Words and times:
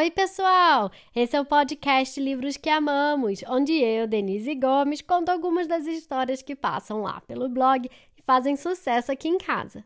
Oi, 0.00 0.10
pessoal! 0.10 0.90
Esse 1.14 1.36
é 1.36 1.40
o 1.42 1.44
podcast 1.44 2.18
Livros 2.18 2.56
que 2.56 2.70
Amamos, 2.70 3.42
onde 3.46 3.74
eu, 3.74 4.06
Denise 4.06 4.54
Gomes, 4.54 5.02
conto 5.02 5.28
algumas 5.28 5.66
das 5.66 5.86
histórias 5.86 6.40
que 6.40 6.56
passam 6.56 7.02
lá 7.02 7.20
pelo 7.20 7.50
blog 7.50 7.86
e 8.16 8.22
fazem 8.22 8.56
sucesso 8.56 9.12
aqui 9.12 9.28
em 9.28 9.36
casa. 9.36 9.84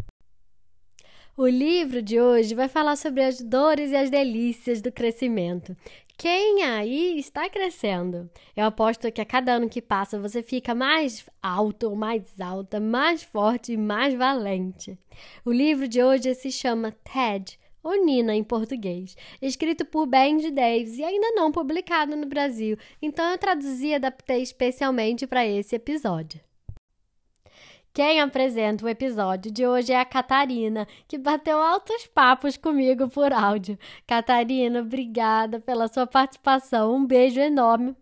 O 1.37 1.49
livro 1.49 2.01
de 2.01 2.21
hoje 2.21 2.55
vai 2.55 2.69
falar 2.69 2.95
sobre 2.95 3.25
as 3.25 3.41
dores 3.41 3.91
e 3.91 3.97
as 3.97 4.09
delícias 4.09 4.81
do 4.81 4.93
crescimento. 4.93 5.77
Quem 6.17 6.63
aí 6.63 7.19
está 7.19 7.51
crescendo? 7.51 8.31
Eu 8.57 8.67
aposto 8.67 9.11
que 9.11 9.21
a 9.21 9.27
cada 9.27 9.55
ano 9.55 9.69
que 9.69 9.83
passa 9.83 10.17
você 10.17 10.45
fica 10.45 10.77
mais 10.77 11.29
alto, 11.43 11.97
mais 11.97 12.41
alta, 12.41 12.79
mais 12.79 13.25
forte 13.25 13.73
e 13.73 13.77
mais 13.77 14.15
valente. 14.15 14.97
O 15.45 15.51
livro 15.51 15.89
de 15.89 16.01
hoje 16.01 16.33
se 16.35 16.53
chama 16.53 16.93
TED 17.03 17.59
ou 17.85 18.05
Nina 18.05 18.35
em 18.35 18.43
português, 18.43 19.17
escrito 19.41 19.85
por 19.85 20.07
Benji 20.07 20.51
Davis 20.51 20.99
e 20.99 21.05
ainda 21.05 21.31
não 21.33 21.53
publicado 21.53 22.17
no 22.17 22.27
Brasil, 22.27 22.77
então 23.01 23.31
eu 23.31 23.39
traduzi 23.39 23.89
e 23.89 23.95
adaptei 23.95 24.43
especialmente 24.43 25.27
para 25.27 25.47
esse 25.47 25.77
episódio. 25.77 26.41
Quem 27.93 28.21
apresenta 28.21 28.85
o 28.85 28.89
episódio 28.89 29.53
de 29.53 29.65
hoje 29.65 29.93
é 29.93 30.01
a 30.01 30.05
Catarina, 30.05 30.85
que 31.07 31.17
bateu 31.17 31.61
altos 31.61 32.09
papos 32.09 32.57
comigo 32.57 33.09
por 33.09 33.33
áudio. 33.33 33.79
Catarina, 34.05 34.81
obrigada 34.81 35.61
pela 35.61 35.87
sua 35.87 36.05
participação. 36.05 36.93
Um 36.93 37.07
beijo 37.07 37.39
enorme. 37.39 37.95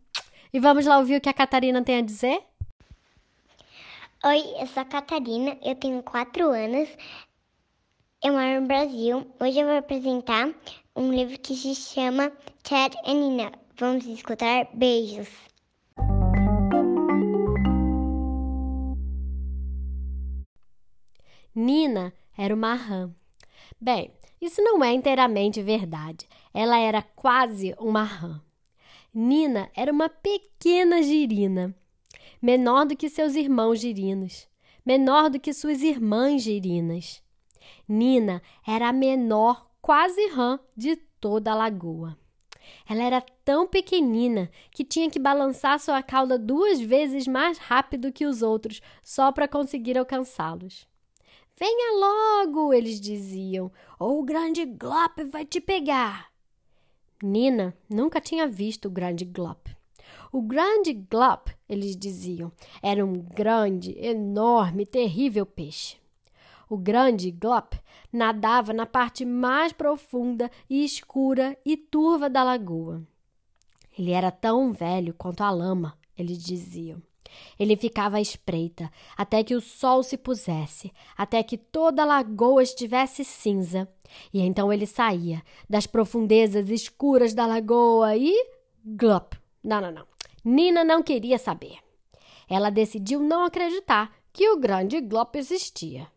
E 0.50 0.58
vamos 0.58 0.86
lá 0.86 0.96
ouvir 0.96 1.16
o 1.16 1.20
que 1.20 1.28
a 1.28 1.34
Catarina 1.34 1.82
tem 1.84 1.98
a 1.98 2.00
dizer? 2.00 2.42
Oi, 4.24 4.42
eu 4.58 4.66
sou 4.68 4.80
a 4.80 4.86
Catarina, 4.86 5.58
eu 5.62 5.74
tenho 5.74 6.02
4 6.02 6.48
anos, 6.48 6.88
eu 8.22 8.32
moro 8.32 8.60
no 8.60 8.66
Brasil. 8.68 9.26
Hoje 9.40 9.58
eu 9.58 9.66
vou 9.66 9.76
apresentar 9.76 10.54
um 10.94 11.12
livro 11.12 11.36
que 11.40 11.56
se 11.56 11.74
chama 11.74 12.30
Ted 12.62 12.96
e 13.04 13.14
Nina. 13.14 13.50
Vamos 13.76 14.06
escutar 14.06 14.68
beijos. 14.72 15.28
Nina 21.52 22.14
era 22.38 22.54
uma 22.54 22.74
rã. 22.74 23.12
Bem, 23.80 24.12
isso 24.40 24.62
não 24.62 24.84
é 24.84 24.92
inteiramente 24.92 25.60
verdade. 25.60 26.28
Ela 26.54 26.78
era 26.78 27.02
quase 27.02 27.74
uma 27.78 28.04
rã. 28.04 28.40
Nina 29.12 29.68
era 29.74 29.92
uma 29.92 30.08
pequena 30.08 31.02
girina, 31.02 31.74
menor 32.40 32.86
do 32.86 32.96
que 32.96 33.08
seus 33.08 33.34
irmãos 33.34 33.80
girinos, 33.80 34.48
menor 34.86 35.28
do 35.28 35.40
que 35.40 35.52
suas 35.52 35.82
irmãs 35.82 36.42
girinas. 36.42 37.21
Nina 37.88 38.42
era 38.66 38.88
a 38.88 38.92
menor, 38.92 39.70
quase 39.80 40.28
rã, 40.28 40.58
de 40.76 40.96
toda 40.96 41.52
a 41.52 41.54
lagoa. 41.54 42.16
Ela 42.88 43.02
era 43.02 43.20
tão 43.44 43.66
pequenina 43.66 44.50
que 44.70 44.84
tinha 44.84 45.10
que 45.10 45.18
balançar 45.18 45.78
sua 45.78 46.02
cauda 46.02 46.38
duas 46.38 46.80
vezes 46.80 47.26
mais 47.26 47.58
rápido 47.58 48.12
que 48.12 48.26
os 48.26 48.42
outros 48.42 48.80
só 49.02 49.32
para 49.32 49.48
conseguir 49.48 49.98
alcançá-los. 49.98 50.86
Venha 51.58 51.98
logo, 51.98 52.72
eles 52.72 53.00
diziam, 53.00 53.70
ou 53.98 54.20
o 54.20 54.24
grande 54.24 54.64
Glop 54.64 55.22
vai 55.30 55.44
te 55.44 55.60
pegar. 55.60 56.32
Nina 57.22 57.76
nunca 57.88 58.20
tinha 58.20 58.48
visto 58.48 58.86
o 58.86 58.90
grande 58.90 59.24
Glop. 59.24 59.70
O 60.32 60.42
grande 60.42 60.92
Glop, 60.92 61.50
eles 61.68 61.96
diziam, 61.96 62.50
era 62.82 63.04
um 63.04 63.12
grande, 63.12 63.96
enorme, 63.98 64.84
terrível 64.86 65.46
peixe. 65.46 66.01
O 66.72 66.78
grande 66.78 67.30
Glop 67.30 67.74
nadava 68.10 68.72
na 68.72 68.86
parte 68.86 69.26
mais 69.26 69.74
profunda 69.74 70.50
e 70.70 70.82
escura 70.82 71.54
e 71.66 71.76
turva 71.76 72.30
da 72.30 72.42
lagoa. 72.42 73.02
Ele 73.98 74.10
era 74.10 74.30
tão 74.30 74.72
velho 74.72 75.12
quanto 75.12 75.42
a 75.42 75.50
lama, 75.50 75.98
eles 76.16 76.42
diziam. 76.42 77.02
Ele 77.58 77.76
ficava 77.76 78.16
à 78.16 78.22
espreita 78.22 78.90
até 79.14 79.44
que 79.44 79.54
o 79.54 79.60
sol 79.60 80.02
se 80.02 80.16
pusesse, 80.16 80.90
até 81.14 81.42
que 81.42 81.58
toda 81.58 82.04
a 82.04 82.06
lagoa 82.06 82.62
estivesse 82.62 83.22
cinza. 83.22 83.86
E 84.32 84.40
então 84.40 84.72
ele 84.72 84.86
saía 84.86 85.42
das 85.68 85.86
profundezas 85.86 86.70
escuras 86.70 87.34
da 87.34 87.44
lagoa 87.44 88.16
e. 88.16 88.34
Glop! 88.82 89.34
Não, 89.62 89.78
não, 89.78 89.92
não. 89.92 90.06
Nina 90.42 90.82
não 90.82 91.02
queria 91.02 91.36
saber. 91.36 91.76
Ela 92.48 92.70
decidiu 92.70 93.20
não 93.20 93.44
acreditar 93.44 94.10
que 94.32 94.48
o 94.48 94.58
grande 94.58 95.02
Glop 95.02 95.36
existia 95.36 96.10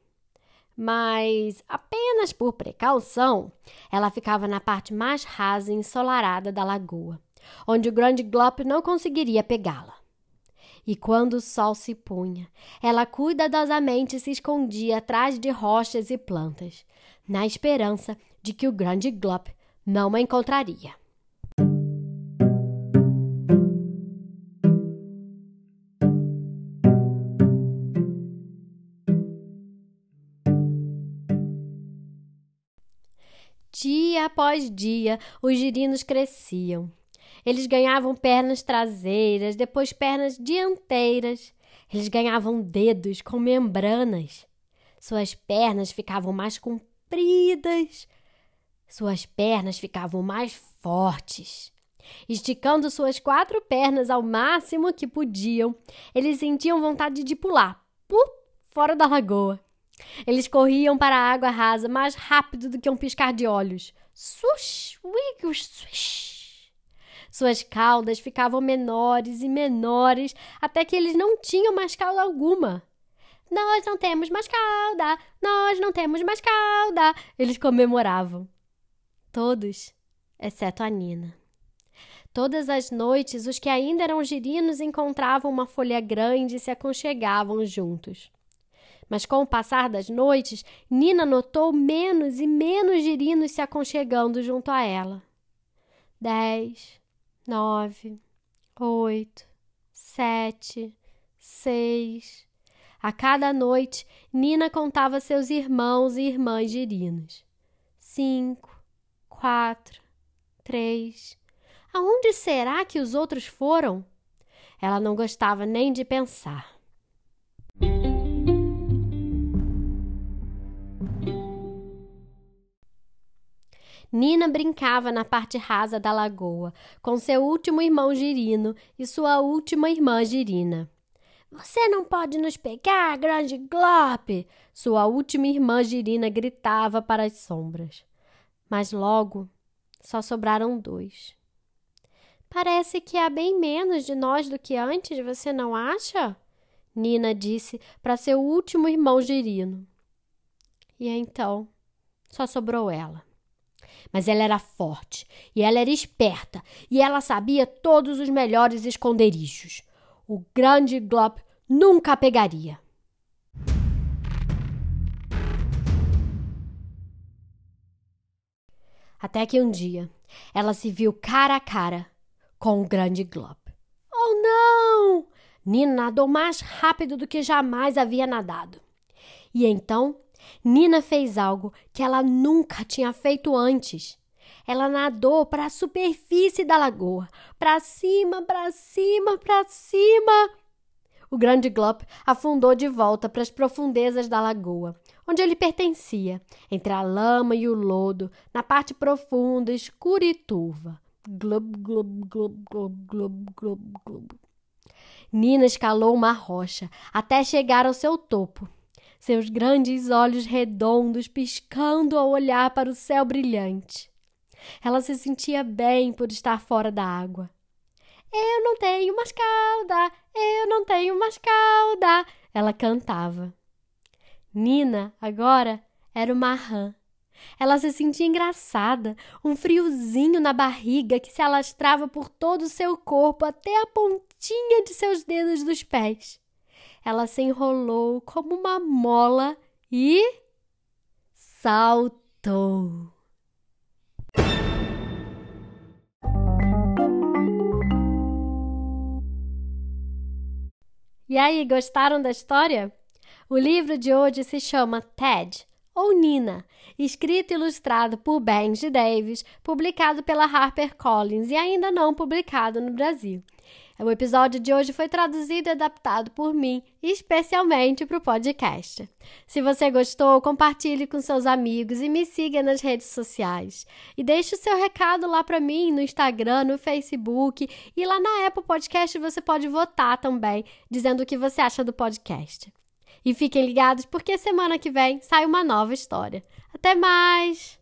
mas 0.75 1.63
apenas 1.67 2.33
por 2.33 2.53
precaução, 2.53 3.51
ela 3.91 4.11
ficava 4.11 4.47
na 4.47 4.59
parte 4.59 4.93
mais 4.93 5.23
rasa 5.23 5.71
e 5.71 5.75
ensolarada 5.75 6.51
da 6.51 6.63
lagoa, 6.63 7.19
onde 7.67 7.87
o 7.87 7.91
grande 7.91 8.23
Glop 8.23 8.63
não 8.63 8.81
conseguiria 8.81 9.43
pegá-la. 9.43 9.95
E 10.85 10.95
quando 10.95 11.35
o 11.35 11.41
sol 11.41 11.73
se 11.73 11.95
punha, 11.95 12.47
ela 12.81 13.05
cuidadosamente 13.05 14.19
se 14.19 14.31
escondia 14.31 14.97
atrás 14.97 15.39
de 15.39 15.49
rochas 15.49 16.11
e 16.11 16.17
plantas, 16.17 16.85
na 17.27 17.45
esperança 17.45 18.17
de 18.41 18.53
que 18.53 18.67
o 18.67 18.71
grande 18.71 19.09
Glop 19.09 19.47
não 19.85 20.13
a 20.13 20.21
encontraria. 20.21 20.93
Dia 33.81 34.25
após 34.25 34.73
dia, 34.73 35.19
os 35.41 35.57
girinos 35.57 36.01
cresciam. 36.01 36.89
Eles 37.45 37.67
ganhavam 37.67 38.15
pernas 38.15 38.63
traseiras, 38.63 39.57
depois 39.57 39.91
pernas 39.91 40.37
dianteiras. 40.37 41.53
Eles 41.93 42.07
ganhavam 42.07 42.61
dedos 42.61 43.21
com 43.21 43.37
membranas. 43.37 44.47
Suas 44.97 45.35
pernas 45.35 45.91
ficavam 45.91 46.31
mais 46.31 46.57
compridas. 46.57 48.07
Suas 48.87 49.25
pernas 49.25 49.77
ficavam 49.77 50.23
mais 50.23 50.53
fortes. 50.79 51.73
Esticando 52.29 52.89
suas 52.89 53.19
quatro 53.19 53.61
pernas 53.61 54.09
ao 54.09 54.21
máximo 54.21 54.93
que 54.93 55.05
podiam, 55.05 55.75
eles 56.13 56.39
sentiam 56.39 56.79
vontade 56.79 57.25
de 57.25 57.35
pular, 57.35 57.83
por 58.07 58.25
fora 58.69 58.95
da 58.95 59.05
lagoa. 59.05 59.64
Eles 60.25 60.47
corriam 60.47 60.97
para 60.97 61.15
a 61.15 61.31
água 61.31 61.49
rasa 61.49 61.87
mais 61.87 62.15
rápido 62.15 62.69
do 62.69 62.79
que 62.79 62.89
um 62.89 62.97
piscar 62.97 63.33
de 63.33 63.47
olhos. 63.47 63.93
Swish, 64.13 64.99
wiggle, 65.03 65.53
swish. 65.53 66.71
Suas 67.31 67.63
caudas 67.63 68.19
ficavam 68.19 68.61
menores 68.61 69.41
e 69.41 69.49
menores 69.49 70.33
até 70.61 70.85
que 70.85 70.95
eles 70.95 71.15
não 71.15 71.37
tinham 71.37 71.75
mais 71.75 71.95
cauda 71.95 72.21
alguma. 72.21 72.81
Nós 73.51 73.85
não 73.85 73.97
temos 73.97 74.29
mais 74.29 74.47
cauda, 74.47 75.17
nós 75.41 75.79
não 75.79 75.91
temos 75.91 76.21
mais 76.23 76.41
cauda, 76.41 77.13
eles 77.37 77.57
comemoravam. 77.57 78.47
Todos, 79.31 79.93
exceto 80.39 80.81
a 80.81 80.89
Nina. 80.89 81.37
Todas 82.33 82.69
as 82.69 82.89
noites, 82.89 83.47
os 83.47 83.59
que 83.59 83.69
ainda 83.69 84.03
eram 84.03 84.23
girinos 84.23 84.79
encontravam 84.79 85.51
uma 85.51 85.67
folha 85.67 86.01
grande 86.01 86.55
e 86.55 86.59
se 86.59 86.71
aconchegavam 86.71 87.65
juntos. 87.65 88.31
Mas 89.09 89.25
com 89.25 89.41
o 89.41 89.47
passar 89.47 89.89
das 89.89 90.09
noites, 90.09 90.65
Nina 90.89 91.25
notou 91.25 91.71
menos 91.71 92.39
e 92.39 92.47
menos 92.47 93.03
girinos 93.03 93.51
se 93.51 93.61
aconchegando 93.61 94.41
junto 94.41 94.71
a 94.71 94.81
ela. 94.81 95.21
Dez, 96.19 96.99
nove, 97.47 98.19
oito, 98.79 99.45
sete, 99.91 100.93
seis. 101.37 102.47
A 103.01 103.11
cada 103.11 103.53
noite, 103.53 104.07
Nina 104.33 104.69
contava 104.69 105.19
seus 105.19 105.51
irmãos 105.51 106.17
e 106.17 106.23
irmãs 106.23 106.71
girinos. 106.71 107.45
Cinco, 107.99 108.75
quatro, 109.29 110.01
três. 110.63 111.37
Aonde 111.93 112.33
será 112.33 112.83
que 112.83 112.99
os 112.99 113.13
outros 113.13 113.45
foram? 113.45 114.03
Ela 114.81 114.99
não 114.99 115.15
gostava 115.15 115.65
nem 115.65 115.93
de 115.93 116.03
pensar. 116.03 116.74
Nina 124.15 124.47
brincava 124.47 125.11
na 125.11 125.25
parte 125.25 125.57
rasa 125.57 125.99
da 125.99 126.13
lagoa 126.13 126.73
com 127.01 127.17
seu 127.17 127.43
último 127.43 127.81
irmão 127.81 128.15
Girino 128.15 128.73
e 128.97 129.05
sua 129.05 129.41
última 129.41 129.89
irmã 129.89 130.23
Girina. 130.23 130.89
Você 131.51 131.89
não 131.89 132.05
pode 132.05 132.37
nos 132.37 132.55
pegar, 132.55 133.17
grande 133.17 133.57
Glop! 133.57 134.47
Sua 134.73 135.05
última 135.05 135.47
irmã 135.47 135.83
Girina 135.83 136.29
gritava 136.29 137.01
para 137.01 137.25
as 137.25 137.33
sombras. 137.33 138.05
Mas 138.69 138.93
logo 138.93 139.49
só 139.99 140.21
sobraram 140.21 140.79
dois. 140.79 141.35
Parece 142.49 143.01
que 143.01 143.17
há 143.17 143.29
bem 143.29 143.59
menos 143.59 144.05
de 144.05 144.15
nós 144.15 144.47
do 144.47 144.57
que 144.57 144.77
antes, 144.77 145.19
você 145.25 145.51
não 145.51 145.75
acha? 145.75 146.37
Nina 146.95 147.35
disse 147.35 147.81
para 148.01 148.15
seu 148.15 148.41
último 148.41 148.87
irmão 148.87 149.19
Girino. 149.19 149.85
E 150.97 151.09
então 151.09 151.67
só 152.29 152.47
sobrou 152.47 152.89
ela. 152.89 153.24
Mas 154.11 154.27
ela 154.27 154.43
era 154.43 154.59
forte 154.59 155.27
e 155.55 155.61
ela 155.61 155.79
era 155.79 155.89
esperta 155.89 156.63
e 156.89 157.01
ela 157.01 157.21
sabia 157.21 157.65
todos 157.65 158.19
os 158.19 158.29
melhores 158.29 158.85
esconderijos. 158.85 159.83
O 160.27 160.43
grande 160.53 160.99
Glop 160.99 161.39
nunca 161.67 162.13
a 162.13 162.17
pegaria. 162.17 162.79
Até 169.19 169.45
que 169.45 169.59
um 169.59 169.71
dia 169.71 170.09
ela 170.53 170.73
se 170.73 170.91
viu 170.91 171.11
cara 171.11 171.55
a 171.55 171.59
cara 171.59 172.05
com 172.59 172.81
o 172.81 172.87
grande 172.87 173.23
Glop. 173.23 173.57
Oh, 174.13 174.41
não! 174.41 175.27
Nina 175.65 175.93
nadou 175.93 176.27
mais 176.27 176.59
rápido 176.59 177.17
do 177.17 177.27
que 177.27 177.41
jamais 177.41 177.97
havia 177.97 178.27
nadado. 178.27 178.79
E 179.53 179.65
então, 179.65 180.15
Nina 180.63 181.01
fez 181.01 181.37
algo 181.37 181.73
que 181.93 182.03
ela 182.03 182.21
nunca 182.21 182.83
tinha 182.83 183.11
feito 183.13 183.55
antes. 183.55 184.17
Ela 184.67 184.87
nadou 184.87 185.45
para 185.45 185.65
a 185.65 185.69
superfície 185.69 186.63
da 186.63 186.77
lagoa, 186.77 187.27
para 187.57 187.79
cima, 187.79 188.41
para 188.41 188.71
cima, 188.71 189.37
para 189.37 189.63
cima. 189.65 190.49
O 191.29 191.37
grande 191.37 191.69
Glop 191.69 192.03
afundou 192.25 192.75
de 192.75 192.87
volta 192.87 193.27
para 193.27 193.41
as 193.41 193.49
profundezas 193.49 194.27
da 194.27 194.39
lagoa, 194.39 194.95
onde 195.27 195.41
ele 195.41 195.55
pertencia, 195.55 196.41
entre 196.69 196.93
a 196.93 197.01
lama 197.01 197.55
e 197.55 197.67
o 197.67 197.73
lodo, 197.73 198.31
na 198.53 198.63
parte 198.63 198.93
profunda, 198.93 199.71
escura 199.71 200.23
e 200.23 200.33
turva. 200.33 200.99
Glub, 201.27 201.75
glub, 201.77 202.25
glub, 202.29 202.63
glub, 202.69 202.95
glub, 203.07 203.51
glub, 203.55 203.81
glub. 204.05 204.27
Nina 205.31 205.65
escalou 205.65 206.13
uma 206.13 206.31
rocha 206.31 206.89
até 207.11 207.43
chegar 207.43 207.85
ao 207.85 207.93
seu 207.93 208.17
topo. 208.17 208.69
Seus 209.19 209.49
grandes 209.49 210.09
olhos 210.09 210.45
redondos 210.45 211.27
piscando 211.27 212.17
ao 212.17 212.29
olhar 212.29 212.69
para 212.71 212.89
o 212.89 212.95
céu 212.95 213.25
brilhante. 213.25 214.09
Ela 214.83 215.01
se 215.01 215.15
sentia 215.15 215.63
bem 215.63 216.13
por 216.13 216.31
estar 216.31 216.59
fora 216.59 216.91
da 216.91 217.03
água. 217.03 217.49
Eu 218.33 218.63
não 218.63 218.75
tenho 218.77 219.15
mais 219.15 219.31
cauda, 219.31 220.11
eu 220.35 220.67
não 220.67 220.83
tenho 220.83 221.17
mais 221.17 221.37
cauda, 221.37 222.25
ela 222.53 222.73
cantava. 222.73 223.53
Nina, 224.53 225.13
agora, 225.21 225.83
era 226.13 226.33
uma 226.33 226.53
rã. 226.53 226.93
Ela 227.59 227.77
se 227.77 227.91
sentia 227.91 228.25
engraçada, 228.25 229.15
um 229.43 229.55
friozinho 229.55 230.39
na 230.39 230.53
barriga 230.53 231.19
que 231.19 231.31
se 231.31 231.41
alastrava 231.41 232.07
por 232.07 232.29
todo 232.29 232.63
o 232.63 232.69
seu 232.69 232.97
corpo 232.97 233.45
até 233.45 233.81
a 233.81 233.87
pontinha 233.87 234.83
de 234.83 234.93
seus 234.93 235.23
dedos 235.23 235.63
dos 235.63 235.83
pés. 235.83 236.39
Ela 237.05 237.27
se 237.27 237.43
enrolou 237.43 238.19
como 238.19 238.55
uma 238.55 238.79
mola 238.79 239.55
e 239.91 240.19
saltou. 241.35 243.13
E 251.29 251.37
aí, 251.37 251.63
gostaram 251.65 252.19
da 252.19 252.31
história? 252.31 252.91
O 253.47 253.55
livro 253.55 253.99
de 253.99 254.11
hoje 254.11 254.43
se 254.43 254.59
chama 254.59 254.99
Ted 254.99 255.63
ou 255.93 256.11
Nina, 256.11 256.65
escrito 256.97 257.51
e 257.51 257.53
ilustrado 257.53 258.17
por 258.17 258.39
Benji 258.39 258.89
Davis, 258.89 259.45
publicado 259.63 260.23
pela 260.23 260.45
HarperCollins 260.45 261.51
e 261.51 261.55
ainda 261.55 261.91
não 261.91 262.15
publicado 262.15 262.81
no 262.81 262.91
Brasil. 262.91 263.43
O 263.97 264.11
episódio 264.11 264.59
de 264.59 264.73
hoje 264.73 264.91
foi 264.91 265.07
traduzido 265.07 265.69
e 265.69 265.71
adaptado 265.71 266.29
por 266.31 266.53
mim, 266.53 266.83
especialmente 267.01 268.05
para 268.05 268.17
o 268.17 268.21
podcast. 268.21 269.09
Se 269.47 269.61
você 269.61 269.89
gostou, 269.89 270.41
compartilhe 270.41 271.07
com 271.07 271.21
seus 271.21 271.45
amigos 271.45 272.01
e 272.01 272.09
me 272.09 272.25
siga 272.25 272.61
nas 272.61 272.81
redes 272.81 273.07
sociais. 273.07 273.87
E 274.17 274.23
deixe 274.23 274.53
o 274.53 274.57
seu 274.57 274.75
recado 274.75 275.27
lá 275.27 275.45
para 275.45 275.61
mim 275.61 275.93
no 275.93 276.01
Instagram, 276.01 276.65
no 276.65 276.77
Facebook 276.77 277.69
e 277.95 278.05
lá 278.05 278.19
na 278.19 278.47
Apple 278.47 278.63
Podcast 278.63 279.17
você 279.17 279.39
pode 279.39 279.69
votar 279.69 280.17
também, 280.17 280.65
dizendo 280.91 281.23
o 281.23 281.25
que 281.25 281.37
você 281.37 281.61
acha 281.61 281.81
do 281.81 281.93
podcast. 281.93 282.71
E 283.23 283.33
fiquem 283.33 283.65
ligados 283.65 284.05
porque 284.05 284.37
semana 284.37 284.77
que 284.77 284.91
vem 284.91 285.21
sai 285.21 285.45
uma 285.45 285.63
nova 285.63 285.93
história. 285.93 286.43
Até 286.73 286.95
mais! 286.95 287.79